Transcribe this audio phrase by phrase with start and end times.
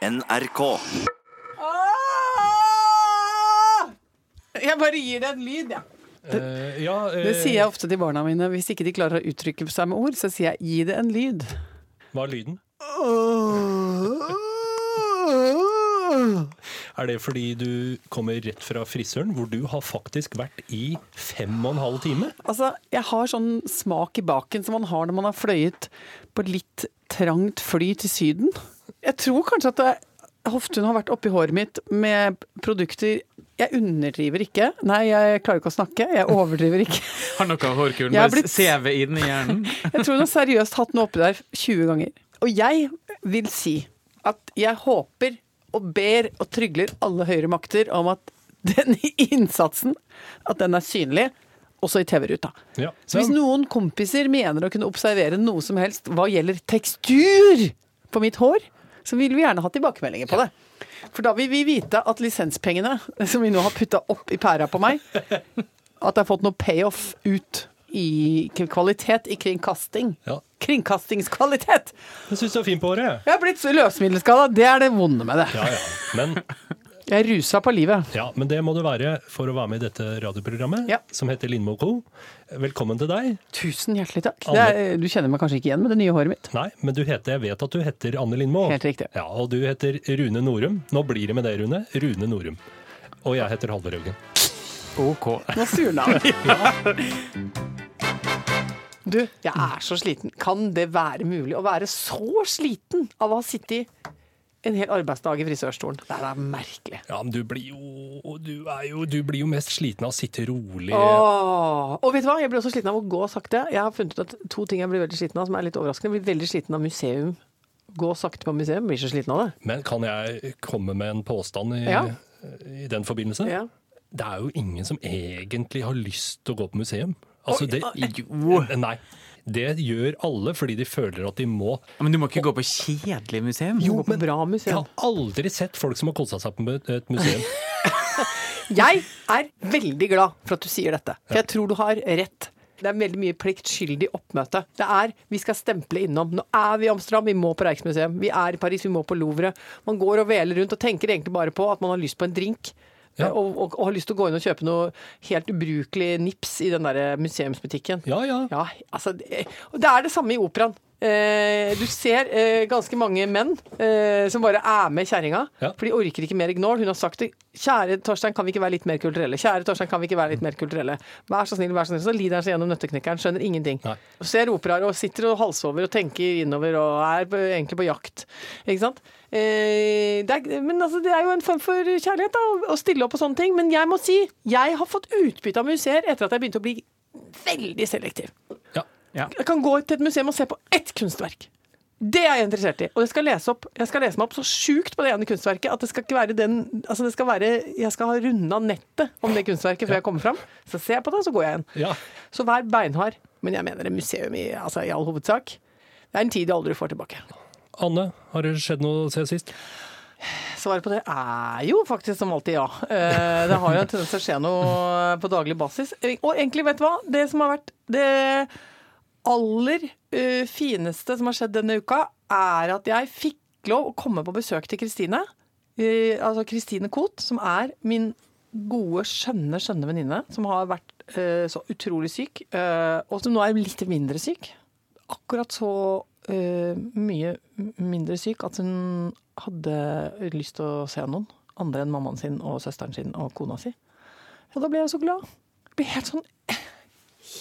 [0.00, 0.60] NRK.
[4.60, 5.82] Jeg bare gir det en lyd, jeg.
[6.30, 8.48] Eh, ja, eh, Det sier jeg ofte til barna mine.
[8.52, 11.12] Hvis ikke de klarer å uttrykke seg med ord, så sier jeg 'gi det en
[11.12, 11.44] lyd'.
[12.14, 12.58] Hva er lyden?
[16.96, 21.64] Er det fordi du kommer rett fra frisøren, hvor du har faktisk vært i fem
[21.64, 22.32] og en halv time?
[22.44, 25.88] Altså, jeg har sånn smak i baken som man har når man har fløyet
[26.34, 28.48] på litt trangt fly til Syden.
[29.04, 29.90] Jeg tror kanskje at det,
[30.50, 33.20] hoftene har vært oppi håret mitt med produkter
[33.60, 34.70] Jeg underdriver ikke.
[34.88, 36.06] Nei, jeg klarer ikke å snakke.
[36.16, 37.00] Jeg overdriver ikke.
[37.38, 39.62] Har noe av hårkulen med blitt- CV inn i hjernen?
[39.92, 42.10] Jeg tror hun har seriøst hatt den oppi der 20 ganger.
[42.40, 42.86] Og jeg
[43.28, 43.74] vil si
[44.24, 45.36] at jeg håper
[45.76, 48.32] og ber og trygler alle høyere makter om at
[48.64, 48.96] den
[49.30, 49.92] innsatsen,
[50.48, 51.26] at den er synlig,
[51.84, 52.50] også i TV-ruta.
[52.80, 52.90] Ja.
[53.08, 57.62] Så hvis noen kompiser mener å kunne observere noe som helst hva gjelder tekstur
[58.12, 58.64] på mitt hår,
[59.04, 60.50] så vil vi gjerne ha tilbakemeldinger på det.
[61.10, 64.68] For da vil vi vite at lisenspengene som vi nå har putta opp i pæra
[64.70, 70.14] på meg, at det har fått noe payoff ut i kvalitet i kringkasting.
[70.28, 70.38] Ja.
[70.62, 71.94] Kringkastingskvalitet!
[72.30, 73.24] Jeg syns du er fin på håret.
[73.26, 74.46] Jeg har blitt så løsmiddelskada.
[74.54, 75.48] Det er det vonde med det.
[75.56, 75.80] Ja, ja.
[76.20, 76.36] Men,
[77.08, 78.04] Jeg er rusa på livet.
[78.14, 80.98] ja, men det må du være for å være med i dette radioprogrammet, Ja.
[81.10, 82.02] som heter Lindmo Co.
[82.52, 83.38] Velkommen til deg.
[83.52, 84.38] Tusen hjertelig takk.
[84.46, 86.50] Det er, du kjenner meg kanskje ikke igjen med det nye håret mitt?
[86.54, 88.68] Nei, men du heter, jeg vet at du heter Anne Lindmo.
[88.70, 89.08] Helt riktig.
[89.14, 90.82] Ja, Og du heter Rune Norum.
[90.92, 91.84] Nå blir det med det, Rune.
[91.94, 92.56] Rune Norum.
[93.24, 94.14] Og jeg heter Halvor Haugen.
[95.00, 95.26] OK.
[95.56, 96.20] Nå surna han.
[99.10, 100.30] Du, jeg er så sliten.
[100.38, 103.88] Kan det være mulig å være så sliten av å ha sittet
[104.68, 106.00] en hel arbeidsdag i frisørstolen?
[106.04, 107.00] Det er merkelig.
[107.08, 110.44] Ja, men du blir jo Du, jo, du blir jo mest sliten av å sitte
[110.48, 110.92] rolig.
[110.96, 111.96] Åh.
[112.02, 113.64] Og vet du hva, jeg blir også sliten av å gå sakte.
[113.72, 115.78] Jeg har funnet ut at to ting jeg blir veldig sliten av, som er litt
[115.80, 116.12] overraskende.
[116.12, 117.32] Jeg blir veldig sliten av museum.
[118.00, 119.48] Gå sakte på museum, blir så sliten av det.
[119.66, 122.04] Men kan jeg komme med en påstand i, Ja.
[122.66, 123.48] i den forbindelse?
[123.50, 123.64] Ja.
[124.12, 127.16] Det er jo ingen som egentlig har lyst til å gå på museum.
[127.46, 128.60] Altså, Oi, det, jo.
[128.76, 128.96] Nei.
[129.50, 131.76] Det gjør alle fordi de føler at de må.
[131.98, 133.82] Men du må ikke gå på kjedelig museum?
[133.82, 137.44] Gå på bra Jeg har aldri sett folk som har kosa seg på et museum.
[138.70, 142.50] Jeg er veldig glad for at du sier dette, for jeg tror du har rett.
[142.80, 144.62] Det er veldig mye pliktskyldig oppmøte.
[144.78, 146.30] Det er vi skal stemple innom.
[146.38, 148.14] Nå er vi i Amsterdam, vi må på Reichsmuseum.
[148.22, 149.50] Vi er i Paris, vi må på Louvre.
[149.88, 152.28] Man går og veler rundt og tenker egentlig bare på at man har lyst på
[152.28, 152.70] en drink.
[153.18, 153.32] Ja.
[153.32, 154.90] Og, og, og har lyst til å gå inn og kjøpe noe
[155.28, 158.04] helt ubrukelig nips i den der museumsbutikken.
[158.08, 158.38] Ja, ja.
[158.52, 159.44] Ja, altså det,
[159.74, 160.76] det er det samme i operaen.
[161.00, 165.70] Eh, du ser eh, ganske mange menn eh, som bare er med kjerringa, Ja.
[165.72, 166.76] for de orker ikke mer ignore.
[166.82, 167.30] Hun har sagt det.
[167.56, 170.30] 'Kjære Torstein, kan vi ikke være litt mer kulturelle?' Kjære Torstein, kan vi ikke være
[170.36, 170.98] litt mer kulturelle?
[171.28, 172.04] Vær så snill, vær så snill.
[172.04, 173.80] Så lider han seg gjennom nøtteknekkeren, skjønner ingenting.
[173.82, 173.96] Nei.
[174.22, 177.24] Ser operaer og sitter og halsover og tenker innover og er
[177.56, 178.26] egentlig på jakt.
[178.68, 179.00] Ikke sant?
[179.32, 183.02] Eh, det er, men altså, det er jo en form for kjærlighet, da, å stille
[183.04, 183.56] opp på sånne ting.
[183.56, 186.66] Men jeg må si, jeg har fått utbytte av museer etter at jeg begynte å
[186.68, 186.76] bli
[187.48, 188.30] veldig selektiv.
[188.76, 188.84] ja.
[189.14, 191.48] Jeg kan gå til et museum og se på ett kunstverk.
[192.00, 192.86] Det er jeg interessert i.
[192.94, 195.26] Og jeg skal lese, opp, jeg skal lese meg opp så sjukt på det ene
[195.28, 196.54] kunstverket at det skal ikke være den
[196.88, 200.24] Altså det skal være Jeg skal ha runda nettet om det kunstverket før jeg kommer
[200.24, 200.38] fram.
[200.64, 201.66] Så ser jeg på det, og så går jeg igjen.
[201.82, 201.92] ja.
[202.32, 203.18] Så vær beinhard.
[203.44, 205.52] Men jeg mener det museum i, altså, i all hovedsak.
[206.08, 207.20] Det er en tid jeg aldri får tilbake.
[207.84, 209.52] Anne, har det skjedd noe siden sist?
[210.60, 212.66] Svaret på det er jo faktisk som alltid ja.
[212.88, 215.94] Eh, Det har jo en tendens til å skje noe på daglig basis.
[216.20, 216.96] Og egentlig, vet du hva?
[217.08, 218.08] Det som har vært det
[219.28, 224.24] aller uh, fineste som har skjedd denne uka, er at jeg fikk lov å komme
[224.26, 225.22] på besøk til Kristine.
[225.80, 228.12] Uh, Altså Kristine Koht, som er min
[228.50, 230.22] gode, skjønne, skjønne venninne.
[230.34, 234.52] Som har vært uh, så utrolig syk, og som nå er litt mindre syk.
[235.10, 235.72] Akkurat så
[236.30, 237.30] mye
[237.80, 239.08] mindre syk at hun
[239.40, 239.78] hadde
[240.30, 241.24] lyst til å se noen.
[241.58, 243.72] Andre enn mammaen sin og søsteren sin og kona si.
[244.54, 245.24] Og da ble jeg så glad.
[245.70, 246.28] Jeg ble helt sånn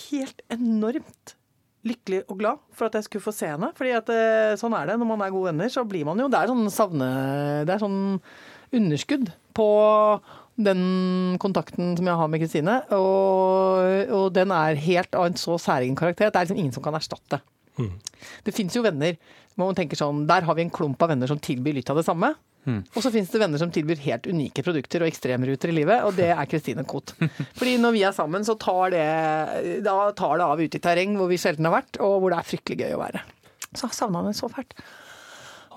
[0.09, 1.35] Helt enormt
[1.87, 3.71] lykkelig og glad for at jeg skulle få se henne.
[3.77, 6.27] Fordi at eh, sånn er det når man er gode venner, så blir man jo
[6.31, 7.09] Det er sånn savne...
[7.67, 8.01] Det er sånn
[8.75, 9.69] underskudd på
[10.59, 10.81] den
[11.41, 12.75] kontakten som jeg har med Kristine.
[12.95, 16.75] Og, og den er helt av en så særegen karakter at det er liksom ingen
[16.75, 17.41] som kan erstatte.
[18.43, 19.15] Det fins jo venner
[19.55, 21.99] hvor man tenker sånn Der har vi en klump av venner som tilbyr litt av
[21.99, 22.33] det samme.
[22.67, 26.17] Og så finnes det venner som tilbyr helt unike produkter og ekstremruter i livet, og
[26.17, 27.15] det er Kristine Koht.
[27.59, 29.05] Fordi når vi er sammen, så tar det,
[29.85, 32.41] da tar det av ute i terreng hvor vi sjelden har vært, og hvor det
[32.41, 33.23] er fryktelig gøy å være.
[33.69, 34.75] Så jeg savna henne så fælt.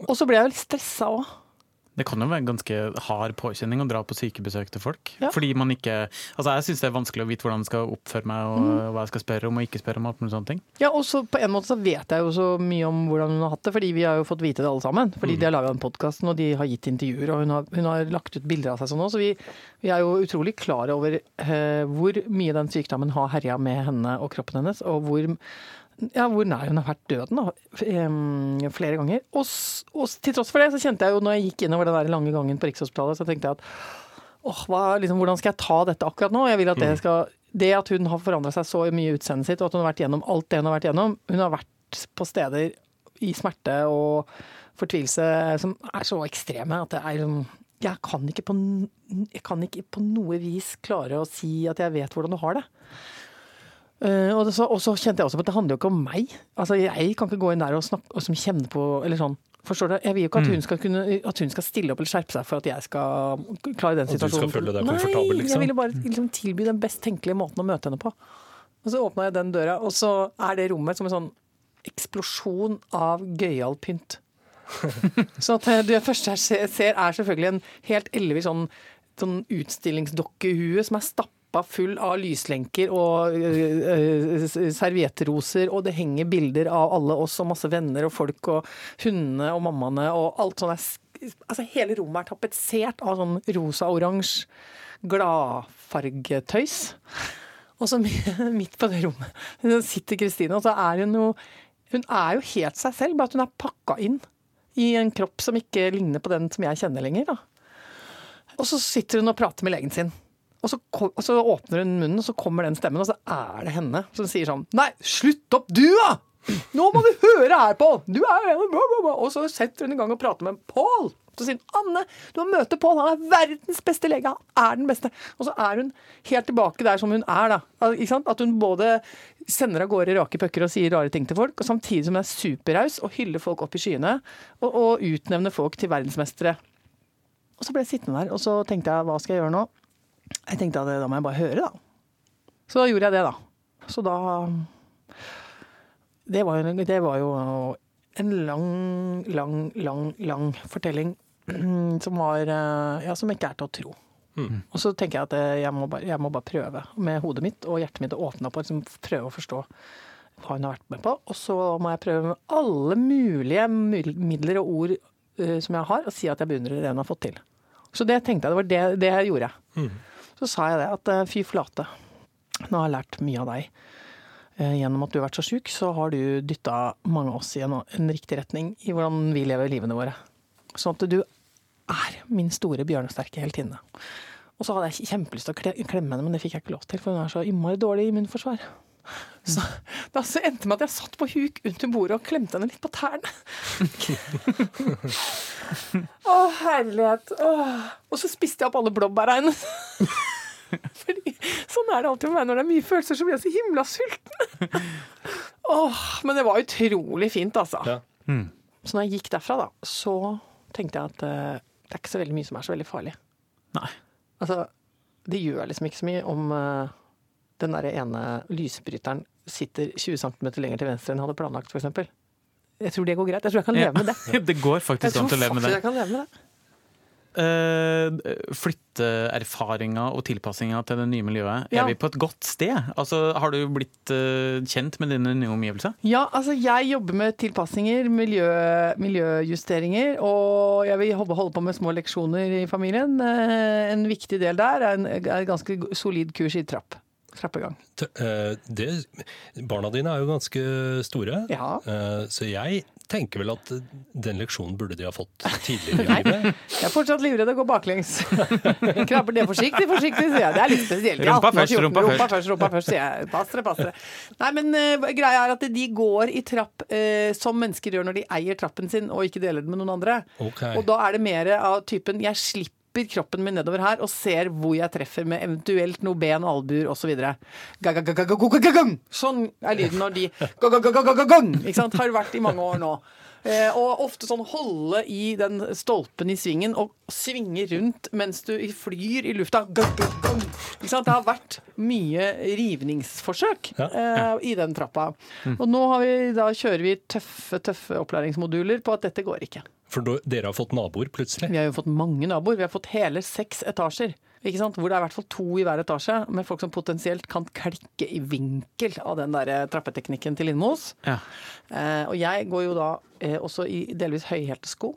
[0.09, 1.33] Og så ble jeg jo litt stressa òg.
[1.99, 5.11] Det kan jo være en ganske hard påkjenning å dra på sykebesøk til folk.
[5.21, 5.29] Ja.
[5.35, 6.09] Fordi man ikke
[6.39, 8.93] Altså Jeg syns det er vanskelig å vite hvordan jeg skal oppføre meg, og Mm.
[8.95, 10.07] hva jeg skal spørre om og ikke spørre om.
[10.07, 10.61] alt mulig sånne ting.
[10.81, 13.43] Ja, og så på en måte så vet jeg jo så mye om hvordan hun
[13.43, 15.13] har hatt det, fordi vi har jo fått vite det alle sammen.
[15.21, 17.85] Fordi de har laga den podkasten, og de har gitt intervjuer, og hun har, hun
[17.85, 19.11] har lagt ut bilder av seg sånn òg.
[19.13, 19.37] Så vi,
[19.83, 24.17] vi er jo utrolig klar over eh, hvor mye den sykdommen har herja med henne
[24.19, 25.29] og kroppen hennes, og hvor,
[26.01, 27.53] ja, hvor nær hun har vært døden da,
[28.75, 29.21] flere ganger.
[29.39, 29.51] Og,
[29.95, 32.11] og til tross for det, så kjente jeg jo når jeg gikk innover den der
[32.13, 33.67] lange gangen på Rikshospitalet, så tenkte jeg at
[34.43, 36.47] åh, hva, liksom, hvordan skal jeg ta dette akkurat nå?
[36.51, 39.51] Jeg vil at det skal Det at hun har forandra seg så mye i utseendet
[39.51, 41.53] sitt, og at hun har vært gjennom alt det hun har vært gjennom Hun har
[41.53, 42.71] vært på steder
[43.23, 44.31] i smerte og
[44.81, 45.27] fortvilelse
[45.61, 47.43] som er så ekstreme at det er liksom
[47.83, 48.55] jeg kan, ikke på,
[49.35, 52.55] jeg kan ikke på noe vis klare å si at jeg vet hvordan du har
[52.61, 52.63] det.
[54.03, 56.01] Eh, og, så, og så kjente jeg også på at det handler jo ikke om
[56.03, 56.33] meg.
[56.59, 59.37] Altså, jeg kan ikke gå inn der og snakke og som kjenne på eller sånn.
[59.63, 59.95] Forstår du?
[60.03, 62.35] Jeg vil jo ikke at hun, skal kunne, at hun skal stille opp eller skjerpe
[62.35, 63.45] seg for at jeg skal
[63.79, 64.49] klare den situasjonen.
[64.49, 65.45] Og du skal føle deg komfortabel, liksom?
[65.47, 68.11] Nei, jeg ville bare liksom, tilby den best tenkelige måten å møte henne på.
[68.83, 70.11] Og så åpna jeg den døra, og så
[70.49, 71.29] er det rommet som en sånn
[71.87, 74.19] eksplosjon av gøyal pynt.
[75.43, 77.59] Så at eh, det første jeg se- ser, er selvfølgelig en
[77.91, 78.63] helt ellevill sånn,
[79.21, 83.85] sånn utstillingsdokkehue som er stappa full av lyslenker og øh,
[84.41, 88.71] øh, og det henger bilder av alle oss og masse venner og folk og
[89.05, 90.73] hundene og mammaene og alt sånn
[91.23, 94.49] Altså hele rommet er tapetsert av sånn rosa-oransje
[95.07, 96.77] gladfargetøys.
[97.79, 97.99] Og så
[98.61, 101.29] midt på det rommet sitter Kristine, og så er hun jo
[101.93, 104.15] Hun er jo helt seg selv, bare at hun er pakka inn
[104.81, 107.27] i en kropp som ikke ligner på den som jeg kjenner lenger.
[107.29, 107.35] Da.
[108.57, 110.13] Og så sitter hun og prater med legen sin.
[110.63, 113.65] Og så, og så åpner hun munnen, og så kommer den stemmen, og så er
[113.67, 116.21] det henne som sier sånn Nei, slutt opp du, da!
[116.75, 117.89] Nå må du høre her på!
[118.11, 118.69] Du er jo.
[119.13, 121.13] Og så setter hun i gang og prater med Pål.
[121.39, 122.03] Så sier hun Anne,
[122.35, 124.33] du må møte Pål, han er verdens beste lege.
[124.59, 125.13] Han er den beste.
[125.39, 125.93] Og så er hun
[126.31, 127.61] helt tilbake der som hun er, da.
[127.89, 128.97] At hun både
[129.51, 132.23] sender av gårde rake pucker og sier rare ting til folk, og samtidig som hun
[132.23, 134.19] er superraus og hyller folk opp i skyene,
[134.63, 136.55] og, og utnevner folk til verdensmestere.
[137.59, 139.67] Og så ble jeg sittende der, og så tenkte jeg hva skal jeg gjøre nå?
[140.33, 142.53] Jeg tenkte at da må jeg bare høre, da.
[142.71, 143.89] Så da gjorde jeg det, da.
[143.91, 144.17] Så da
[146.33, 147.31] Det var jo, det var jo
[148.21, 148.69] en lang,
[149.27, 151.17] lang, lang, lang fortelling
[151.49, 153.95] mm, som var eh, Ja, som ikke er til å tro.
[154.73, 157.45] Og så tenker jeg at eh, jeg må, bare, jeg må bare prøve med hodet
[157.45, 159.63] mitt og hjertet mitt å åpne opp og liksom prøve å forstå
[160.43, 161.17] hva hun har vært med på.
[161.29, 166.07] Og så må jeg prøve med alle mulige midler og ord uh, som jeg har,
[166.09, 167.37] og si at jeg beundrer det hun har fått til.
[167.93, 169.51] Så det tenkte jeg, det var det, det jeg gjorde.
[170.43, 171.85] Så sa jeg det, at eh, fy flate,
[172.67, 173.69] nå har jeg lært mye av deg.
[174.59, 177.53] Eh, Gjennom at du har vært så sjuk, så har du dytta mange av oss
[177.61, 180.17] i en, en riktig retning i hvordan vi lever livene våre.
[180.75, 183.79] Sånn at du er min store bjørnesterke heltinne.
[184.59, 186.85] Og så hadde jeg kjempelyst til å klemme henne, men det fikk jeg ikke lov
[186.91, 188.63] til, for hun er så innmari dårlig immunforsvar.
[189.43, 189.59] Så
[190.15, 192.79] det så endte med at jeg satt på huk under bordet og klemte henne litt
[192.83, 193.27] på tærne.
[196.23, 197.33] Å, herlighet.
[197.43, 197.81] Åh.
[198.13, 199.65] Og så spiste jeg opp alle blåbæra hennes.
[201.03, 203.45] Fordi sånn er det alltid med meg når det er mye følelser, så blir jeg
[203.45, 204.81] så himla sulten.
[205.73, 207.83] Åh, men det var utrolig fint, altså.
[207.89, 207.99] Ja.
[208.83, 210.17] Så når jeg gikk derfra, da, så
[210.75, 213.13] tenkte jeg at uh, det er ikke så veldig mye som er så veldig farlig.
[213.77, 213.91] Nei.
[214.43, 214.65] Altså,
[215.31, 216.95] det gjør liksom ikke så mye om uh,
[217.63, 222.11] den der ene lysbryteren sitter 20 cm lenger til venstre enn jeg hadde planlagt, f.eks.
[222.83, 223.45] Jeg tror det går greit.
[223.45, 224.17] Jeg tror jeg kan leve med det.
[224.49, 225.77] Det går faktisk tror an å leve med faktisk det.
[225.77, 226.42] jeg kan leve med det.
[227.33, 228.11] Eh,
[228.53, 231.83] flytteerfaringa og tilpassinga til det nye miljøet, Ja.
[231.83, 232.77] er vi på et godt sted?
[232.97, 235.95] Altså, har du blitt eh, kjent med dine nye omgivelser?
[236.05, 238.47] Ja, altså jeg jobber med tilpassinger, miljø,
[238.99, 243.19] miljøjusteringer, og jeg vil holde holde på med små leksjoner i familien.
[243.21, 246.95] Eh, En viktig del der er en er et ganske solid kurs i trapp.
[247.35, 247.77] Trappegang.
[248.21, 249.07] Eh, Det,
[249.67, 251.79] barna dine er jo ganske store, Ja.
[252.29, 253.71] Så jeg tenker vel at
[254.27, 256.49] den leksjonen burde de ha fått tidligere i livet.
[256.73, 258.13] Jeg er fortsatt livredd og går baklengs.
[259.11, 260.57] Krabber ned forsiktig, forsiktig, sier jeg.
[260.57, 261.25] Det er litt spesielt.
[261.29, 263.31] Rumpa først, rumpa først, rumpa rumpa først, rumpa først, sier jeg.
[263.33, 263.95] Pass dere, pass dere.
[264.43, 268.21] Nei, men uh, greia er at de går i trapp uh, som mennesker gjør når
[268.21, 270.23] de eier trappen sin og ikke deler den med noen andre.
[270.43, 270.77] Okay.
[270.79, 274.51] Og da er det mer av typen jeg slipper kroppen min nedover her og ser
[274.53, 277.15] hvor jeg treffer med eventuelt noe ben, og albuer osv.
[279.11, 280.29] Sånn er lyden når de
[281.65, 281.95] Ikke sant?
[281.99, 282.93] Har vært i mange år nå.
[283.45, 288.53] Eh, og ofte sånn holde i den stolpen i svingen og svinge rundt mens du
[288.71, 289.65] flyr i lufta.
[289.67, 291.09] Ikke sant?
[291.09, 293.89] Det har vært mye rivningsforsøk Ja.
[293.91, 295.09] eh, i den trappa.
[295.59, 299.63] Og nå har vi, da kjører vi tøffe, tøffe opplæringsmoduler på at dette går ikke.
[299.93, 301.51] For dere har fått naboer plutselig.
[301.53, 302.57] Vi har jo fått mange naboer.
[302.57, 304.15] Vi har fått hele seks etasjer.
[304.43, 304.79] Ikke sant?
[304.81, 307.45] Hvor det er i hvert fall to i hver etasje, med folk som potensielt kan
[307.55, 310.93] klikke i vinkel av den der eh, trappeteknikken til Lindmos.
[311.07, 311.21] Ja.
[311.71, 312.91] Eh, og jeg går jo da
[313.23, 314.97] eh, også i delvis høyhælte sko.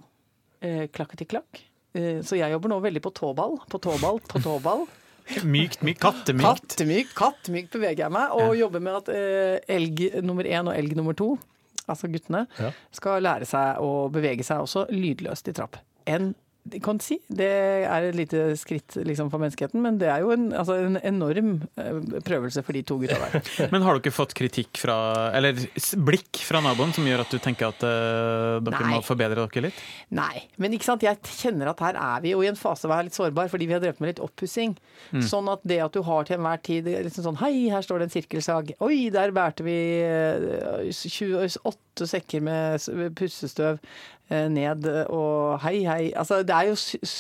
[0.66, 1.62] Eh, klakketikklakk.
[1.96, 4.88] Eh, så jeg jobber nå veldig på tåball, på tåball, på tåball.
[5.56, 6.02] Mykt, mykt.
[6.04, 6.46] Kattemykt.
[6.46, 10.94] Kattemykt, kattemykt beveger jeg meg, og jobber med at eh, elg nummer én og elg
[10.98, 11.32] nummer to,
[11.88, 12.72] altså guttene, Ja.
[12.92, 15.78] skal lære seg å bevege seg også lydløst i trapp.
[16.08, 16.34] En
[16.66, 17.46] jeg kan si, Det
[17.86, 21.52] er et lite skritt liksom, for menneskeheten, men det er jo en, altså, en enorm
[21.78, 23.52] eh, prøvelse for de to gutta der.
[23.74, 24.96] Men har dere fått kritikk fra,
[25.36, 25.60] eller
[26.08, 28.96] blikk fra naboen som gjør at du tenker at uh, dere Nei.
[28.96, 29.84] må forbedre dere litt?
[30.16, 31.06] Nei, men ikke sant?
[31.06, 33.50] jeg kjenner at her er vi jo i en fase hvor jeg er litt sårbar,
[33.52, 34.76] fordi vi har drevet med litt oppussing.
[35.26, 38.10] Sånn at det at du har til enhver tid liksom sånn Hei, her står det
[38.10, 38.74] en sirkelsag.
[38.86, 43.80] Oi, der bærte vi eh, 28 sekker med pussestøv eh,
[44.30, 46.04] ned, og hei, hei.
[46.18, 46.76] Altså, det er jo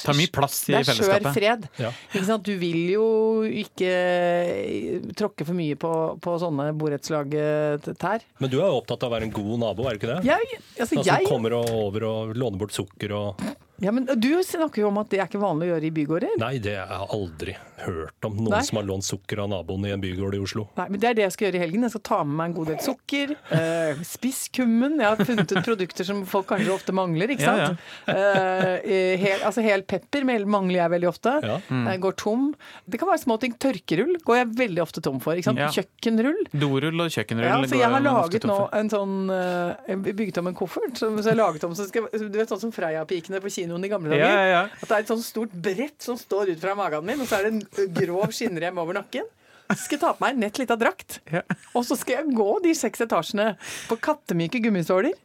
[0.06, 1.68] Tar mye plass i Det er skjør fred.
[1.82, 1.92] Ja.
[2.14, 2.48] Ikke sant?
[2.48, 3.06] Du vil jo
[3.46, 8.26] ikke eh, tråkke for mye på, på sånne borettslag-tær.
[8.42, 10.20] Men du er jo opptatt av å være en god nabo, er du ikke det?
[10.32, 13.46] Jeg, altså, Altså, jeg kommer og over og låner bort sukker og
[13.84, 16.36] Ja, men Du snakker jo om at det er ikke vanlig å gjøre i bygårder.
[16.40, 17.56] Nei, det har jeg aldri
[17.86, 18.38] hørt om.
[18.40, 18.62] Noen Nei.
[18.64, 20.68] som har lånt sukker av naboen i en bygård i Oslo.
[20.80, 21.86] Nei, men Det er det jeg skal gjøre i helgen.
[21.86, 23.34] Jeg skal ta med meg en god del sukker.
[23.58, 24.96] Eh, Spisskummen.
[25.02, 27.34] Jeg har funnet ut produkter som folk kanskje ofte mangler.
[27.36, 28.16] ikke Ja, ja.
[28.16, 31.36] Eh, hel, altså hel pepper mangler jeg veldig ofte.
[31.44, 31.60] Ja.
[31.92, 32.48] Jeg går tom.
[32.88, 33.54] Det kan være små ting.
[33.60, 35.36] Tørkerull går jeg veldig ofte tom for.
[35.36, 35.60] ikke sant?
[35.60, 35.70] Ja.
[35.76, 36.42] Kjøkkenrull.
[36.56, 37.50] Dorull og kjøkkenrull.
[37.50, 40.96] Ja, så går jeg har laget nå en sånn eh, Jeg bygget om en koffert.
[40.98, 43.90] Så, så jeg laget om, så skal, du vet sånn som Freia-pikene på kinoen i
[43.92, 44.30] gamle dager?
[44.30, 44.62] Ja, ja.
[44.78, 47.40] At det er et sånn stort brett som står ut fra magen min, og så
[47.42, 49.28] er det en grov skinnrem over nakken.
[49.72, 51.20] Så skal jeg ta på meg en nett lita drakt.
[51.34, 51.42] Ja.
[51.74, 53.56] Og så skal jeg gå de seks etasjene
[53.90, 55.16] på kattemyke gummisåler.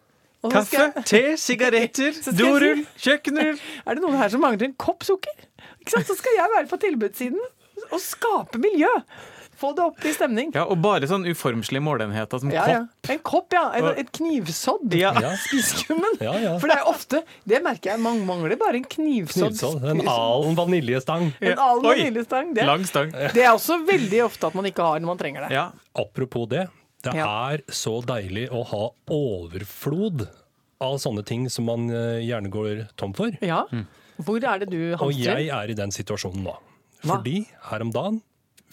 [0.40, 3.58] Kaffe, jeg, te, sigaretter, dorull, kjøkkenrull.
[3.60, 5.36] er det noen her som mangler en kopp sukker?
[5.82, 6.08] Ikke sant?
[6.08, 7.42] Så skal jeg være på tilbudssiden
[7.90, 8.88] og skape miljø.
[9.60, 10.50] Få det opp i stemning.
[10.56, 12.78] Ja, og bare sånn uformslige målenheter som Ja, ja.
[12.86, 13.10] kopp.
[13.12, 13.64] En kopp, ja.
[13.76, 14.94] En, et knivsodd.
[14.96, 15.10] Ja.
[15.20, 15.34] Ja.
[15.36, 16.16] Spiskummen.
[16.24, 16.54] Ja, ja.
[16.62, 19.52] For det er ofte Det merker jeg, man mangler bare en knivsodd.
[19.58, 19.84] knivsodd.
[19.92, 21.28] En alen vaniljestang.
[21.40, 21.96] En alen Oi.
[21.98, 22.54] vaniljestang.
[22.56, 23.12] Det, Lang stang.
[23.12, 25.52] det er også veldig ofte at man ikke har når man trenger det.
[25.58, 25.66] Ja.
[25.94, 26.66] Apropos det.
[27.04, 27.26] Det Ja.
[27.52, 30.26] er så deilig å ha overflod
[30.80, 33.32] av sånne ting som man eh, gjerne går tom for.
[33.44, 33.64] Ja.
[34.20, 36.56] Hvor er det du Og jeg er i den situasjonen nå.
[37.04, 38.18] Fordi her om dagen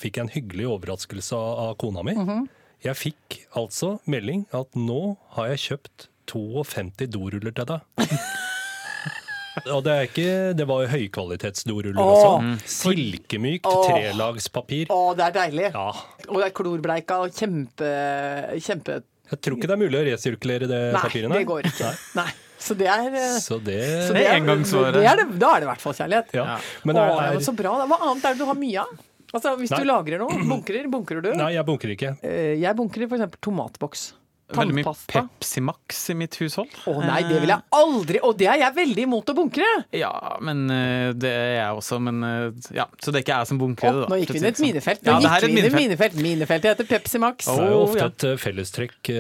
[0.02, 2.14] fikk jeg en hyggelig overraskelse av av kona mi.
[2.18, 2.48] Mhm.
[2.86, 7.82] Jeg fikk altså melding at nå har jeg kjøpt 52 doruller til deg.
[9.74, 12.12] Og det, er ikke, det var jo høykvalitetsdoruller Åh.
[12.14, 12.68] også.
[12.70, 13.88] Silkemykt Åh.
[13.90, 14.92] trelagspapir.
[14.94, 15.70] Å, det er deilig.
[15.74, 15.88] Ja.
[16.30, 17.90] Og det er klorbleika og kjempe,
[18.62, 19.00] kjempe
[19.32, 21.34] Jeg tror ikke det er mulig å resirkulere det Nei, papiret.
[21.34, 21.90] det går ikke.
[22.22, 22.28] Nei.
[22.68, 24.94] Så det er eh, Så det, så Det er engangsvare.
[24.96, 26.32] det er det, Da er det i hvert fall kjærlighet.
[26.38, 26.46] ja.
[26.54, 26.62] Ja.
[26.86, 27.74] Men Å, er, ja, men er, så bra.
[27.90, 28.94] Hva annet er det du har mye av?
[29.34, 29.82] Altså, Hvis Nei.
[29.84, 31.34] du lagrer noe, bunkrer, bunkrer du?
[31.36, 32.14] Nei, jeg bunker ikke.
[32.24, 33.38] Eh, Jeg bunkrer f.eks.
[33.44, 34.08] tomatboks.
[34.48, 36.72] Veldig mye Pepsi Max i mitt hushold.
[36.88, 38.22] Å nei, det vil jeg aldri!
[38.24, 39.66] Og det er jeg veldig imot å bunkre!
[39.92, 41.98] Ja, men eh, det er jeg også.
[42.00, 42.46] Men eh,
[42.78, 44.08] ja, Så det er ikke jeg som bunkrer det, oh, da.
[44.14, 45.04] nå gikk vi inn i et minefelt.
[45.04, 45.82] Nå ja, gikk vi inn i minefelt.
[45.82, 46.16] minefelt.
[46.24, 47.50] Minefeltet heter Pepsi Max.
[47.52, 48.08] Det er jo Oh, ofte ja.
[48.08, 49.12] et fellestrekk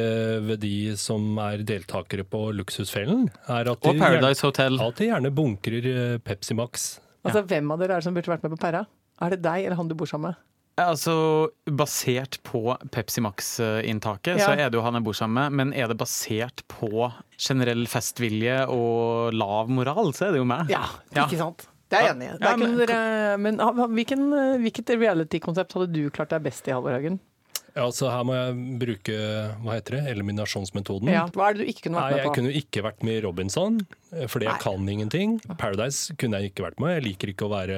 [0.47, 0.73] ved de
[1.03, 4.79] som er deltakere på Luksusfellen, er at de, Og Paradise Hotel.
[4.79, 5.91] gjerne, at de gjerne bunkrer
[6.23, 6.87] Pepsi Max.
[7.27, 8.85] Altså, Hvem av dere er det som burde vært med på Perra?
[9.21, 10.43] Er det deg eller han du bor sammen med?
[10.77, 12.59] Altså, Basert på
[12.93, 14.45] Pepsi Max-inntaket, Ja.
[14.45, 15.55] så er det jo han jeg bor sammen med.
[15.57, 20.69] Men er det basert på generell festvilje og lav moral, så er det jo meg.
[20.69, 21.25] Ja, Ja.
[21.25, 21.65] ikke sant?
[21.89, 22.38] Det er jeg enig i.
[22.43, 23.57] Ja, men- Men
[23.95, 24.29] hvilken,
[24.62, 27.19] hvilket reality-konsept hadde du klart deg best i, Halvor Haugen?
[27.77, 29.17] Ja, så her må jeg bruke
[29.62, 31.12] hva heter det, eliminasjonsmetoden.
[31.13, 32.27] Ja, hva er det du ikke kunne vært med på?
[32.31, 33.79] Jeg kunne ikke vært med i Robinson,
[34.25, 35.38] fordi fordi jeg kan ingenting.
[35.57, 36.96] Paradise kunne jeg ikke vært med.
[36.98, 37.77] Jeg liker ikke å være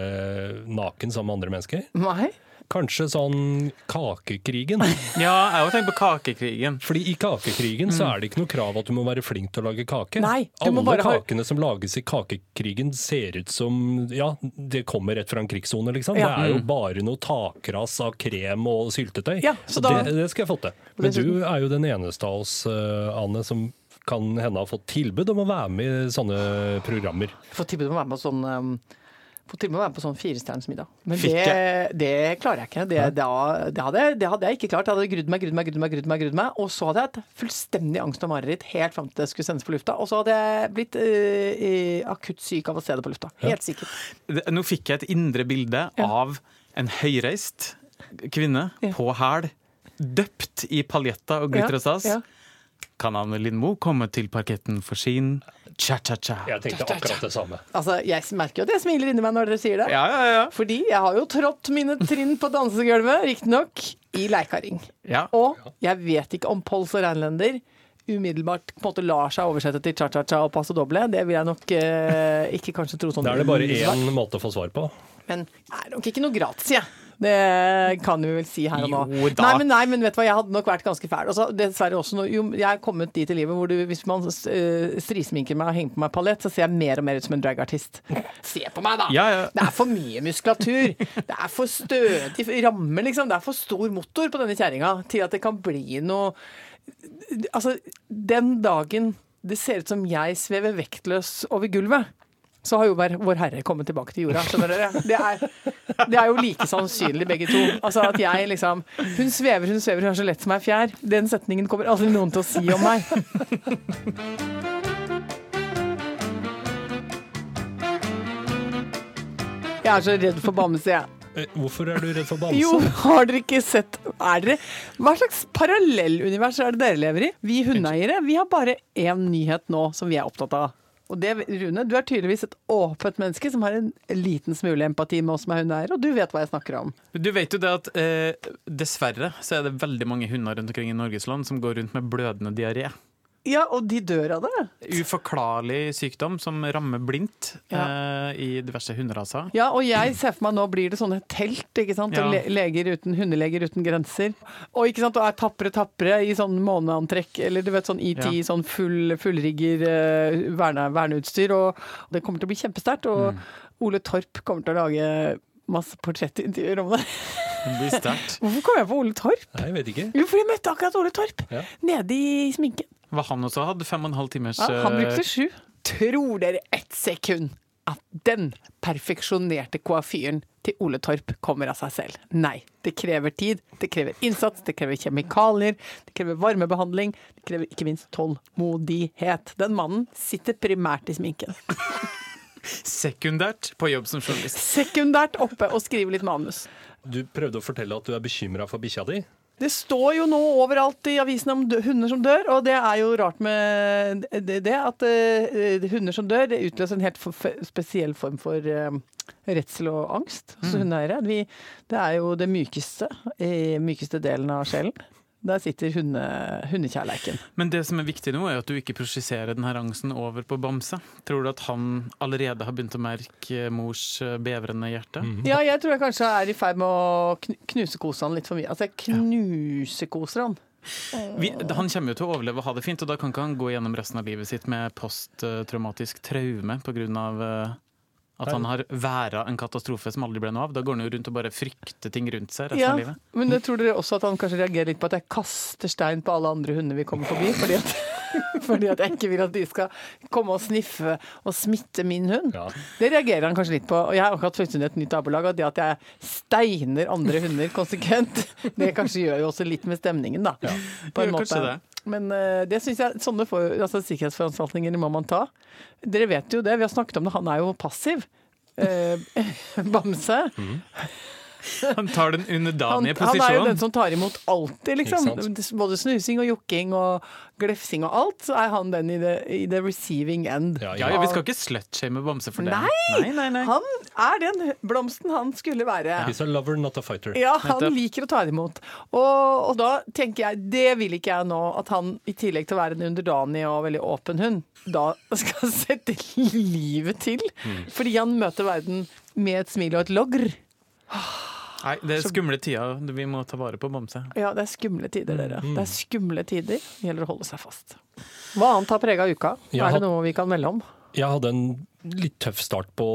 [0.68, 1.84] naken sammen med andre mennesker.
[2.00, 2.29] Nei?
[2.69, 4.83] Kanskje sånn Kakekrigen.
[5.19, 6.77] Ja, jeg har tenkt på Kakekrigen.
[6.85, 9.63] Fordi i Kakekrigen så er det ikke noe krav at du må være flink til
[9.65, 10.21] å lage kake.
[10.21, 10.27] Mm.
[10.27, 15.29] Nei, Alle kakene ha- som lages i Kakekrigen ser ut som Ja, det kommer rett
[15.33, 16.19] fra en krigssone, liksom.
[16.21, 16.35] Ja.
[16.38, 19.39] Det er jo bare noe takras av krem og syltetøy.
[19.43, 20.77] Ja, da- det, det skal jeg få til.
[21.01, 23.71] Men du er jo den eneste av oss, eh, Anne, som
[24.09, 26.39] kan hende har fått tilbud om å være med i sånne
[26.85, 27.29] programmer.
[27.53, 28.79] Få tilbud om å være med på sånn
[29.50, 30.88] um, og med være på sånn firestjerners middag.
[31.10, 31.46] Men det,
[31.98, 32.86] det klarer jeg ikke.
[32.91, 33.27] Det, da,
[33.70, 34.88] det, hadde, det hadde jeg ikke klart.
[34.89, 36.60] Jeg hadde grudd meg, grudd meg, grudd meg, grudd meg, grudd meg.
[36.62, 39.68] Og så hadde jeg hatt fullstendig angst og mareritt helt fram til det skulle sendes
[39.68, 39.98] på lufta.
[40.00, 43.32] Og så hadde jeg blitt eh, akutt syk av å se det på lufta.
[43.44, 43.94] Helt sikkert.
[44.53, 46.06] Nå fikk jeg et indre bilde Ja.
[46.06, 46.39] av
[46.77, 47.74] en høyreist
[48.32, 48.91] kvinne Ja.
[48.96, 49.50] på hæl,
[50.00, 52.08] døpt i paljetter og glitter og stas.
[53.00, 55.41] Kan Anne Lindmo komme til parketten for sin
[55.79, 56.36] Cha-cha-cha.
[56.50, 57.59] Jeg tenkte akkurat det samme.
[57.77, 59.88] Altså, jeg merker jo at jeg smiler inni meg når dere sier det.
[59.93, 60.43] Ja, ja, ja.
[60.53, 63.83] Fordi jeg har jo trådt mine trinn på dansegulvet, riktignok,
[64.19, 64.79] i Leikaring.
[65.07, 65.27] ja.
[65.38, 67.59] Og jeg vet ikke om Pols og Reinlender
[68.09, 71.05] umiddelbart på en måte lar seg oversette til cha-cha-cha og passe doble.
[71.13, 74.39] Det vil jeg nok eh, ikke kanskje tro sånn Da er det bare én måte
[74.39, 74.88] å få svar på.
[75.29, 76.99] Men det er nok ikke noe gratis, jeg.
[77.19, 78.99] Det kan vi vel si her og nå.
[79.11, 79.43] Jo da.
[79.43, 81.31] Nei, men, nei, men vet du hva, jeg hadde nok vært ganske fæl.
[81.33, 84.95] Altså, dessverre også, jo, jeg er kommet dit i livet hvor du, hvis man uh,
[85.03, 87.35] strisminker meg og henger på meg palett, så ser jeg mer og mer ut som
[87.35, 88.01] en dragartist.
[88.47, 89.09] Se på meg, da!
[89.15, 89.43] Ja, ja.
[89.51, 90.95] Det er for mye muskulatur.
[90.95, 93.27] Det er for stødig ramme, liksom.
[93.27, 96.33] Det er for stor motor på denne kjerringa til at det kan bli noe
[97.53, 97.75] Altså,
[98.09, 99.11] den dagen
[99.45, 102.09] det ser ut som jeg svever vektløs over gulvet,
[102.63, 104.44] så har jo Vår Herre kommet tilbake til jorda.
[104.48, 105.04] Skjønner dere?
[105.08, 105.44] Det er,
[106.12, 107.62] det er jo like sannsynlig, begge to.
[107.80, 108.84] Altså at jeg liksom
[109.18, 110.94] Hun svever, hun svever, hun er så lett som ei fjær.
[111.01, 113.08] Den setningen kommer aldri noen til å si om meg.
[119.80, 121.16] Jeg er så redd for Bamse, jeg.
[121.38, 122.58] Eh, Hvorfor er du redd for bamse?
[122.60, 122.72] Jo,
[123.04, 124.56] har dere ikke sett Er dere
[124.98, 127.32] Hva slags parallellunivers er det dere lever i?
[127.46, 130.74] Vi hundeeiere vi har bare én nyhet nå som vi er opptatt av.
[131.10, 135.24] Og det, Rune, du er tydeligvis et åpent menneske som har en liten smule empati
[135.24, 136.94] med oss er hundeeiere, og du vet hva jeg snakker om.
[137.18, 140.92] Du vet jo det at eh, dessverre så er det veldig mange hunder rundt omkring
[140.94, 142.92] i Norges land som går rundt med blødende diaré.
[143.48, 144.63] Ja, og de dør av det.
[145.00, 149.48] Uforklarlig sykdom som rammer blindt eh, i diverse hunderaser.
[149.55, 152.17] Ja, og jeg ser for meg nå blir det sånne telt, ikke sant.
[152.19, 152.25] Ja.
[152.29, 154.36] le leger uten, hundeleger uten grenser.
[154.75, 158.19] Og ikke sant, og er tapre tappere i sånn måneantrekk, eller du vet sånn ET,
[158.27, 158.43] Ja.
[158.46, 161.55] sånn full, fullrigger uh, verne, verneutstyr.
[161.55, 161.79] Og
[162.12, 163.08] det kommer til å bli kjempesterkt.
[163.10, 163.39] Og Mm.
[163.86, 165.39] Ole Torp kommer til å lage
[165.72, 167.00] masse portrettintervjuer om det.
[167.63, 168.24] Det blir.
[168.41, 169.46] Hvorfor kom jeg på Ole Torp?
[169.55, 170.05] Nei, jeg vet ikke.
[170.19, 171.43] Jo, for jeg møtte akkurat Ole Torp.
[171.53, 171.62] Ja.
[171.88, 172.89] Nede i sminken.
[173.10, 175.48] Hva han også hadde fem og en halv timers Ja, han eh, brukte sju.
[175.88, 177.56] Tror dere ett sekund
[177.89, 178.51] at den
[178.86, 182.20] perfeksjonerte koafyren til Ole Torp kommer av seg selv?
[182.36, 182.60] Nei.
[182.86, 187.88] Det krever tid, det krever innsats, det krever kjemikalier, det krever varmebehandling, det krever ikke
[187.89, 189.56] minst tålmodighet.
[189.60, 191.58] Den mannen sitter primært i sminken.
[192.86, 194.60] sekundært på jobb som journalist.
[194.62, 196.68] Sekundært oppe og skriver litt manus.
[197.04, 199.22] Du prøvde å fortelle at du er bekymra for bikkja di.
[199.60, 203.12] Det står jo nå overalt i avisene om hunder som dør, og det er jo
[203.19, 207.19] rart med det, at eh, hunder som dør, det utløser en helt
[207.67, 209.00] spesiell form for eh,
[209.50, 211.19] redsel og angst hos hundeeiere.
[211.22, 214.95] Det er jo det mykeste, eh, mykeste delen av sjelen.
[215.39, 216.21] Der sitter hunde,
[216.67, 217.38] hundekjærleiken.
[217.56, 220.58] Men det som er viktig nå, er at du ikke prosjiserer denne angsten over på
[220.60, 220.99] Bamse.
[221.28, 225.23] Tror du at han allerede har begynt å merke mors bevrende hjerte?
[225.47, 228.67] Ja, jeg tror jeg kanskje er i ferd med å knusekose han litt for mye.
[228.67, 230.60] Altså, jeg knusekoser han.
[231.39, 233.43] Vi, han kommer jo til å overleve og ha det fint, og da kan ikke
[233.43, 237.28] han gå gjennom resten av livet sitt med posttraumatisk traume pga.
[238.39, 240.73] At han har væra en katastrofe som aldri ble noe av.
[240.73, 243.17] Da går han jo rundt og bare frykter ting rundt seg resten Ja, av livet.
[243.36, 246.21] men jeg tror dere også at han kanskje reagerer litt på at jeg kaster stein
[246.23, 247.91] på alle andre hunder vi kommer forbi, fordi at,
[248.69, 249.89] fordi at jeg ikke vil at de skal
[250.32, 252.56] komme og sniffe og smitte min hund.
[252.56, 252.67] Ja.
[253.02, 253.99] Det reagerer han kanskje litt på.
[254.08, 255.97] Og jeg har akkurat funnet et nytt nabolag, og det at jeg
[256.39, 258.43] steiner andre hunder konsekvent,
[258.80, 260.56] det kanskje gjør jo også litt med stemningen, da.
[261.12, 261.43] På en Gjør måte.
[261.49, 261.75] kanskje det.
[262.07, 265.45] Men eh, det synes jeg, sånne for, altså, sikkerhetsforanstaltninger må man ta.
[266.05, 268.23] Dere vet jo det, vi har snakket om det, han er jo passiv.
[268.79, 269.19] Eh,
[269.93, 270.39] Bamse.
[271.98, 273.19] Han tar den Han, posisjonen.
[273.19, 275.30] han er jo den som tar imot alltid, liksom.
[275.80, 277.26] Både snusing og jokking og
[277.60, 280.80] glefsing og alt, så er han den i the, i the receiving end.
[280.82, 282.72] Ja, Ja, ja, Vi skal ikke slutshame Bamse for det.
[282.72, 283.19] Nei!
[283.19, 283.63] nei, nei, nei.
[283.67, 283.84] Han
[284.15, 286.22] er den blomsten han skulle være.
[286.30, 287.36] He's a lover, not a fighter.
[287.39, 288.80] Ja, han liker å ta imot.
[289.12, 292.78] Og, og da tenker jeg, det vil ikke jeg nå, at han i tillegg til
[292.78, 296.15] å være en underdanig og veldig åpen hund, da skal sette
[296.56, 297.43] livet til.
[297.91, 299.04] Fordi han møter verden
[299.39, 300.48] med et smil og et logr.
[301.80, 302.98] Nei, Det er skumle tider.
[303.15, 304.26] Vi må ta vare på Bamse.
[304.36, 305.62] Ja, det er skumle tider, dere.
[305.63, 306.82] Det er skumle tider.
[306.82, 307.95] Det gjelder å holde seg fast.
[308.60, 309.54] Hva annet har prega uka?
[309.72, 310.82] Jeg Er det noe vi kan melde om?
[311.15, 311.63] Jeg hadde en
[312.19, 313.08] litt tøff start på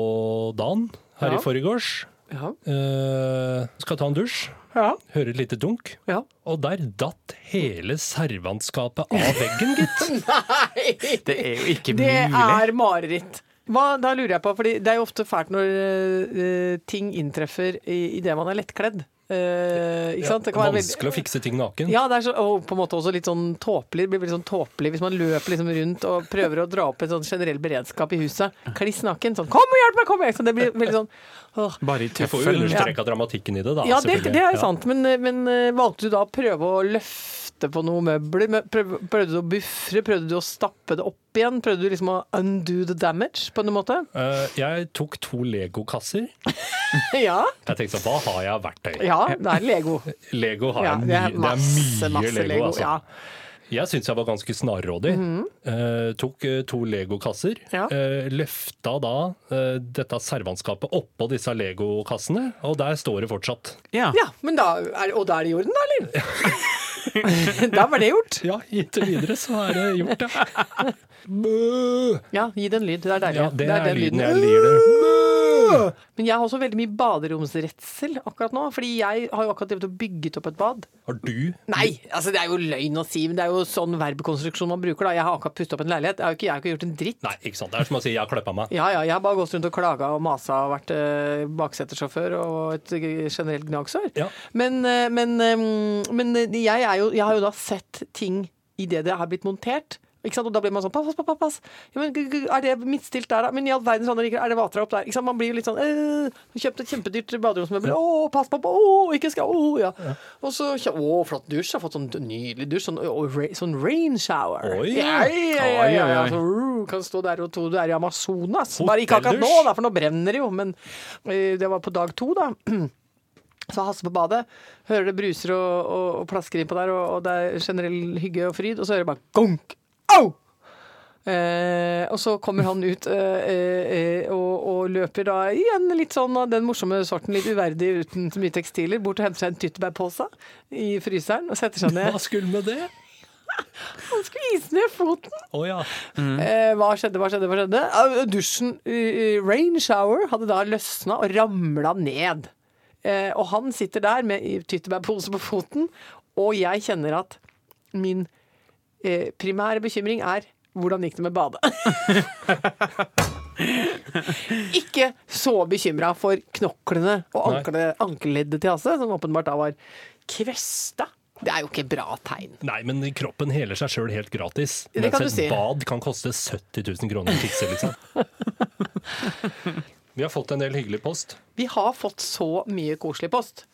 [0.57, 0.88] dagen
[1.20, 1.38] her Ja.
[1.38, 2.07] i forgårs.
[2.33, 2.50] Ja.
[2.66, 4.94] Eh, skal ta en dusj, Ja.
[5.14, 6.22] høre et lite dunk, ja.
[6.46, 10.24] og der datt hele servantskapet av veggen, gitt.
[10.26, 10.96] Nei!
[11.22, 12.64] Det er jo ikke Det mulig.
[12.64, 13.42] er mareritt.
[13.70, 15.70] Hva, da lurer jeg på, fordi det er jo ofte fælt når
[16.37, 19.05] uh, ting inntreffer i- idet man er lettkledd.
[19.24, 20.44] Uh, sant?
[20.44, 21.88] Det kan Vanskelig å fikse ting naken.
[21.88, 24.05] Ja, det er så, og på en måte også litt sånn tåpelig.
[24.05, 27.00] Det blir veldig sånn tåpelig hvis man løper liksom rundt og prøver å dra opp
[27.07, 28.53] en sånn generell beredskap i huset.
[28.77, 29.38] Kliss naken.
[29.40, 30.37] Sånn 'kom og hjelp meg', kom og hjelp meg!
[30.37, 31.09] Så det blir veldig sånn
[31.56, 31.76] åh.
[31.80, 32.62] Bare i Du får jo tøffel.
[32.62, 33.84] understreka dramatikken i det, da.
[33.88, 34.62] Ja, det, det er jo Ja.
[34.66, 38.64] sant, men, men eh, valgte du da å prøve å løfte på noen møbler?
[38.68, 40.02] Prøv, prøvde du å buffre?
[40.04, 41.60] Prøvde du å stappe det opp igjen?
[41.64, 44.00] Prøvde du liksom å undo the damage, på en måte?
[44.14, 46.26] Uh, jeg tok to legokasser.
[47.26, 47.40] ja.
[47.68, 48.98] Jeg tenkte sånn, hva har jeg av verktøy?
[49.06, 50.00] ja, det er Lego.
[50.44, 52.66] Lego har Ja, jeg det er masse, det er mye masse Lego, Lego.
[52.72, 52.84] altså.
[52.84, 52.98] Ja.
[53.72, 55.14] Jeg syns jeg var ganske snarrådig.
[55.64, 57.61] Eh, tok eh, to legokasser.
[57.72, 57.87] Ja.
[57.92, 59.14] Eh, løfta da
[59.55, 63.74] eh, dette servantskapet oppå disse legokassene, og der står det fortsatt.
[63.96, 64.11] Ja.
[64.16, 67.70] ja, men da er, og da er det i orden, da, eller?
[67.79, 68.40] da var det gjort.
[68.44, 70.92] Ja, inntil videre så er det gjort, ja.
[71.24, 72.18] Bø!
[72.37, 73.00] Ja, gi den lyd.
[73.07, 73.40] Det er deilig.
[73.40, 74.74] Ja, det er den lyden jeg lider.
[74.74, 75.23] det.
[76.18, 78.64] Men jeg har også veldig mye baderomsredsel akkurat nå.
[78.74, 80.87] Fordi jeg har jo akkurat drevet og bygget opp et bad.
[81.08, 81.32] Har du
[81.74, 84.82] Nei, altså det er jo løgn å si, men det er jo sånn verbkonstruksjon man
[84.82, 85.08] bruker.
[85.08, 86.22] da Jeg har akkurat pustet opp en leilighet.
[86.22, 87.20] Jeg har ikke, jeg har ikke gjort en dritt.
[87.26, 87.74] Nei, ikke sant.
[87.74, 88.72] Det er som å si 'jeg har kløppa meg'.
[88.74, 92.38] Ja, ja, jeg har bare gått rundt og klaga og masa og vært eh, baksetersjåfør
[92.40, 94.10] og et eh, generelt gnagsår.
[94.16, 94.28] Ja.
[94.52, 95.56] Men, eh, men, eh,
[96.12, 99.44] men jeg, er jo, jeg har jo da sett ting i det det har blitt
[99.46, 99.98] montert.
[100.24, 100.48] Ikke sant?
[100.48, 101.58] Og da blir man sånn pass, pass, pass.
[101.92, 103.52] Ja, men, er det midtstilt der, da?
[103.54, 105.04] Men i all verdens land er det vater opp der?
[105.04, 105.28] Ikke sant?
[105.28, 107.92] Man blir jo litt sånn øh, Kjøpt et kjempedyrt baderomsmøbel.
[107.92, 109.92] Å, pass på, å, ikke skal Å, ja.
[110.40, 111.74] Og så Å, flott dusj.
[111.74, 112.88] Jeg har fått sånn nydelig dusj.
[112.88, 113.00] Sånn,
[113.58, 114.78] sånn rain shower.
[114.80, 114.96] Oi.
[114.96, 116.26] Ja, ja, ja, ja, ja.
[116.32, 118.78] Så, uh, kan stå der og tro du er i Amazonas.
[118.84, 120.50] Bare ikke akkurat nå, da, for nå brenner det jo.
[120.54, 120.74] Men
[121.28, 122.50] eh, det var på dag to, da.
[123.72, 124.42] Så Hasse på badet,
[124.90, 128.50] hører det bruser og, og, og plasker innpå der, og, og det er generell hygge
[128.50, 129.76] og fryd, og så hører jeg bare gunk!
[130.16, 130.33] Au!
[131.24, 136.37] Eh, og så kommer han ut eh, eh, og, og løper da igjen litt sånn
[136.37, 139.62] av den morsomme sorten, litt uverdig uten så mye tekstiler, bort og henter seg en
[139.62, 140.27] tyttebærpose
[140.77, 142.11] i fryseren og setter seg ned.
[142.12, 142.90] Hva skulle med det?
[144.11, 145.33] Han skulle ise ned foten.
[145.55, 145.79] Oh, ja.
[146.18, 147.83] Eh, hva skjedde, hva skjedde, hva skjedde?
[148.03, 148.77] Eh, dusjen,
[149.46, 152.50] rain shower, hadde da løsna og ramla ned.
[153.05, 155.88] Eh, og han sitter der med tyttebærpose på foten,
[156.40, 157.38] og jeg kjenner at
[157.94, 158.24] min
[159.40, 160.40] primære bekymring er
[160.74, 161.60] hvordan gikk det med badet?
[164.80, 167.46] Ikke så bekymra for knoklene og
[168.02, 169.72] ankelleddet til Hasse, som åpenbart da var
[170.30, 171.06] kvesta.
[171.44, 172.52] Det er jo ikke bra tegn.
[172.64, 174.72] Nei, men kroppen heler seg sjøl helt gratis.
[174.94, 175.48] Det kan Mens du et si.
[175.50, 177.92] bad kan koste 70 000 kroner å fikse, liksom.
[180.14, 181.36] Vi har fått en del hyggelig post.
[181.58, 183.66] Vi har fått så mye koselig post.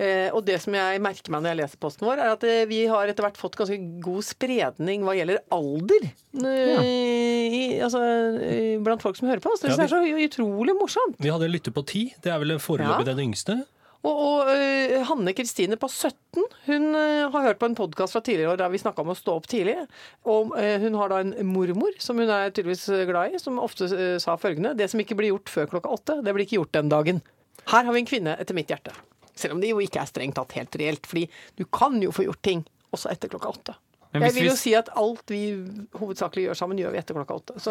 [0.00, 2.62] Eh, og det som jeg merker meg når jeg leser posten vår, er at eh,
[2.70, 6.06] vi har etter hvert fått ganske god spredning hva gjelder alder.
[6.40, 6.80] Ja.
[6.80, 8.00] i, altså,
[8.40, 9.60] eh, blant folk som hører på oss.
[9.60, 11.18] Det Ja, er så utrolig morsomt.
[11.20, 12.06] Vi hadde en lytter på ti.
[12.22, 13.12] Det er vel foreløpig Ja.
[13.12, 13.58] den yngste.
[14.00, 18.22] Og, og uh, Hanne Kristine på 17 hun uh, har hørt på en podkast fra
[18.24, 19.74] tidligere år der vi snakka om å stå opp tidlig.
[20.24, 23.60] Og uh, hun har da en mormor som hun er tydeligvis eh, glad i, som
[23.60, 26.56] ofte eh, sa følgende Det som ikke blir gjort før klokka åtte, det blir ikke
[26.62, 27.20] gjort den dagen.
[27.68, 28.96] Her har vi en kvinne etter mitt hjerte.
[29.34, 32.24] Selv om det jo ikke er strengt tatt helt reelt, fordi du kan jo få
[32.26, 32.64] gjort ting
[32.94, 33.74] også etter klokka åtte.
[34.12, 35.54] Men Jeg vil vi- jo si at alt vi
[35.94, 37.60] hovedsakelig gjør sammen, gjør vi etter klokka åtte.
[37.62, 37.70] Så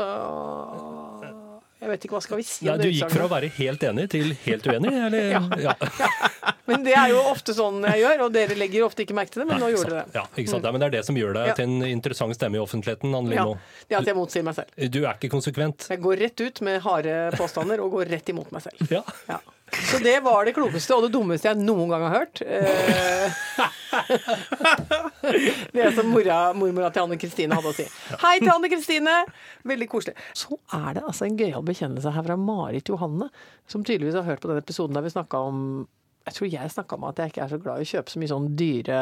[1.80, 4.10] jeg vet ikke hva skal vi si Ja, du gikk fra å være helt enig
[4.12, 5.60] til helt uenig, eller?
[5.64, 5.74] Ja.
[6.70, 9.42] Men det er jo ofte sånn jeg gjør, og dere legger ofte ikke merke til
[9.42, 10.14] det, men nå gjorde dere det.
[10.20, 10.64] Ja, ikke sant?
[10.68, 11.54] Ja, men det er det som gjør deg Ja.
[11.58, 13.46] til en interessant stemme i offentligheten, Anne Ja,
[13.88, 14.70] det er at jeg motsier meg selv.
[14.94, 15.88] Du er ikke konsekvent.
[15.90, 18.86] Jeg går rett ut med harde påstander og går rett imot meg selv.
[18.92, 19.02] Ja.
[19.28, 19.40] Ja.
[19.92, 22.42] Så det var det klokeste og det dummeste jeg noen gang har hørt.
[22.42, 23.40] Eh,
[25.76, 27.86] det som mora, mormora til Anne Kristine hadde å si.
[28.24, 29.16] Hei til Anne Kristine!
[29.70, 30.16] Veldig koselig.
[30.38, 33.30] Så er det altså en gøyal bekjennelse her fra Marit Johanne,
[33.70, 35.62] som tydeligvis har hørt på den episoden der vi snakka om
[36.28, 38.20] Jeg tror jeg snakka om at jeg ikke er så glad i å kjøpe så
[38.22, 39.00] mye sånn dyre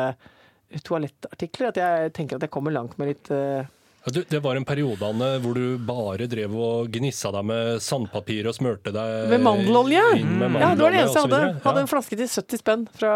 [0.84, 1.72] toalettartikler.
[1.72, 3.68] At jeg tenker at jeg kommer langt med litt eh,
[4.14, 8.48] Du, det var en periode Anne, hvor du bare drev og gnissa deg med sandpapir
[8.48, 10.04] og smørte deg Med mandelolje?
[10.22, 11.42] Med mandelolje Ja, det var det eneste jeg hadde.
[11.48, 11.58] Ja.
[11.66, 13.12] Hadde en flaske til 70 spenn fra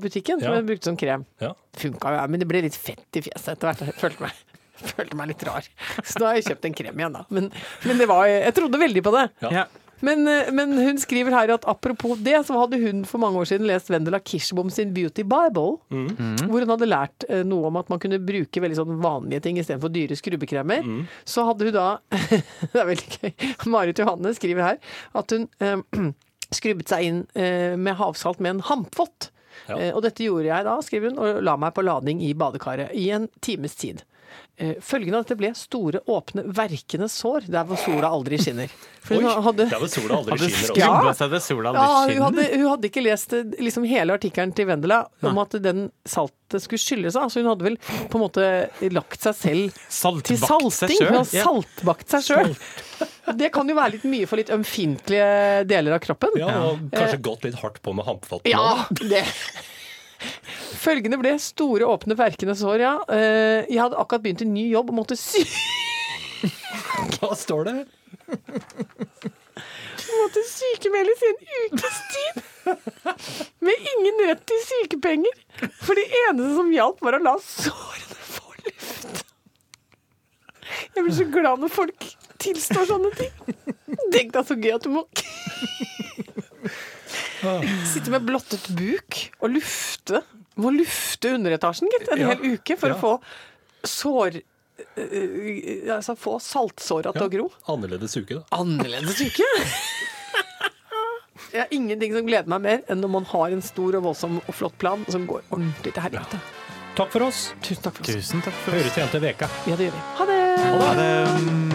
[0.00, 0.56] butikken som Ja.
[0.62, 1.26] jeg brukte som krem.
[1.44, 1.52] Ja.
[1.76, 3.84] Funka jo, men det ble litt fett i fjeset etter hvert.
[3.92, 4.40] Jeg følte meg,
[4.94, 5.68] følte meg litt rar.
[6.00, 7.26] Så da har jeg kjøpt en krem igjen, da.
[7.28, 7.50] Men,
[7.84, 9.26] men det var, jeg trodde veldig på det.
[9.50, 9.66] Ja.
[10.02, 13.48] Men, eh, men hun skriver her at apropos det, så hadde hun for mange år
[13.52, 17.92] siden lest Vendela Kirsebom sin Beauty Bible, hvor hun hadde lært eh, noe om at
[17.92, 20.86] man kunne bruke veldig sånn vanlige ting istedenfor dyre skrubbekremer.
[21.28, 21.86] Så hadde hun da
[22.72, 23.32] Det er veldig gøy.
[23.72, 24.82] Marit Johanne skriver her
[25.18, 26.10] at hun eh,
[26.58, 29.30] skrubbet seg inn eh, med havsalt med en hampfott.
[29.68, 29.78] Ja.
[29.78, 32.94] Eh, og dette gjorde jeg da, skriver hun, og la meg på lading i badekaret
[32.98, 34.02] i en times tid.
[34.62, 38.70] Eh, Følgende av dette ble store, åpne, verkende sår der hvor sola aldri skinner.
[39.02, 40.90] For hun Oi, hadde, der hvor sola aldri Hadde skinner Ja.
[41.10, 41.26] også.
[41.32, 45.00] seg sola ja, hun, hadde, hun hadde ikke lest eh, liksom hele artikkelen til Vendela
[45.26, 47.24] om at den saltet skulle skylle seg.
[47.26, 48.46] Altså, hun hadde vel på en måte
[48.94, 51.02] lagt seg selv til Saltbakt til salting.
[51.08, 52.54] Hun har saltbakt seg sjøl.
[53.42, 55.28] Det kan jo være litt mye for litt ømfintlige
[55.70, 56.38] deler av kroppen.
[56.38, 58.42] Ja, og kanskje gått litt hardt på med nå.
[58.50, 59.24] Ja, det
[60.82, 62.94] Følgende ble store, åpne, verkende sår, ja.
[63.12, 65.42] Eh, Jeg hadde akkurat begynt en ny jobb og måtte sy
[67.20, 67.76] Hva står det?
[70.22, 72.42] måtte sykemeldes i en ukes tid.
[73.64, 75.40] Med ingen rett til sykepenger.
[75.82, 79.22] For det eneste som hjalp, var å la sårene få luft.
[80.94, 82.06] Jeg blir så glad når folk
[82.42, 83.34] tilstår sånne ting.
[84.12, 85.04] Tenk deg så gøy at du må
[87.92, 90.22] sitte med blottet buk og lufte.
[90.60, 92.32] Må lufte underetasjen, gitt, en Ja.
[92.34, 92.96] hel uke for Ja.
[92.96, 93.12] å få
[93.88, 94.42] sår
[94.96, 97.44] Uh, Altså få saltsåra til å gro.
[97.70, 98.42] Annerledes uke, da.
[98.56, 99.44] Annerledes uke.
[101.52, 104.40] Jeg har ingenting som gleder meg mer enn når man har en stor og voldsom
[104.40, 106.40] og flott plan som går ordentlig til helvete.
[106.96, 107.52] Takk for oss.
[107.62, 108.16] Tusen takk for oss.
[108.16, 108.80] Tusen takk for oss.
[108.80, 109.50] Høres igjen til veka.
[109.68, 110.02] Ja, det gjør vi.
[110.18, 110.40] Ha det!
[110.82, 111.71] Ha det.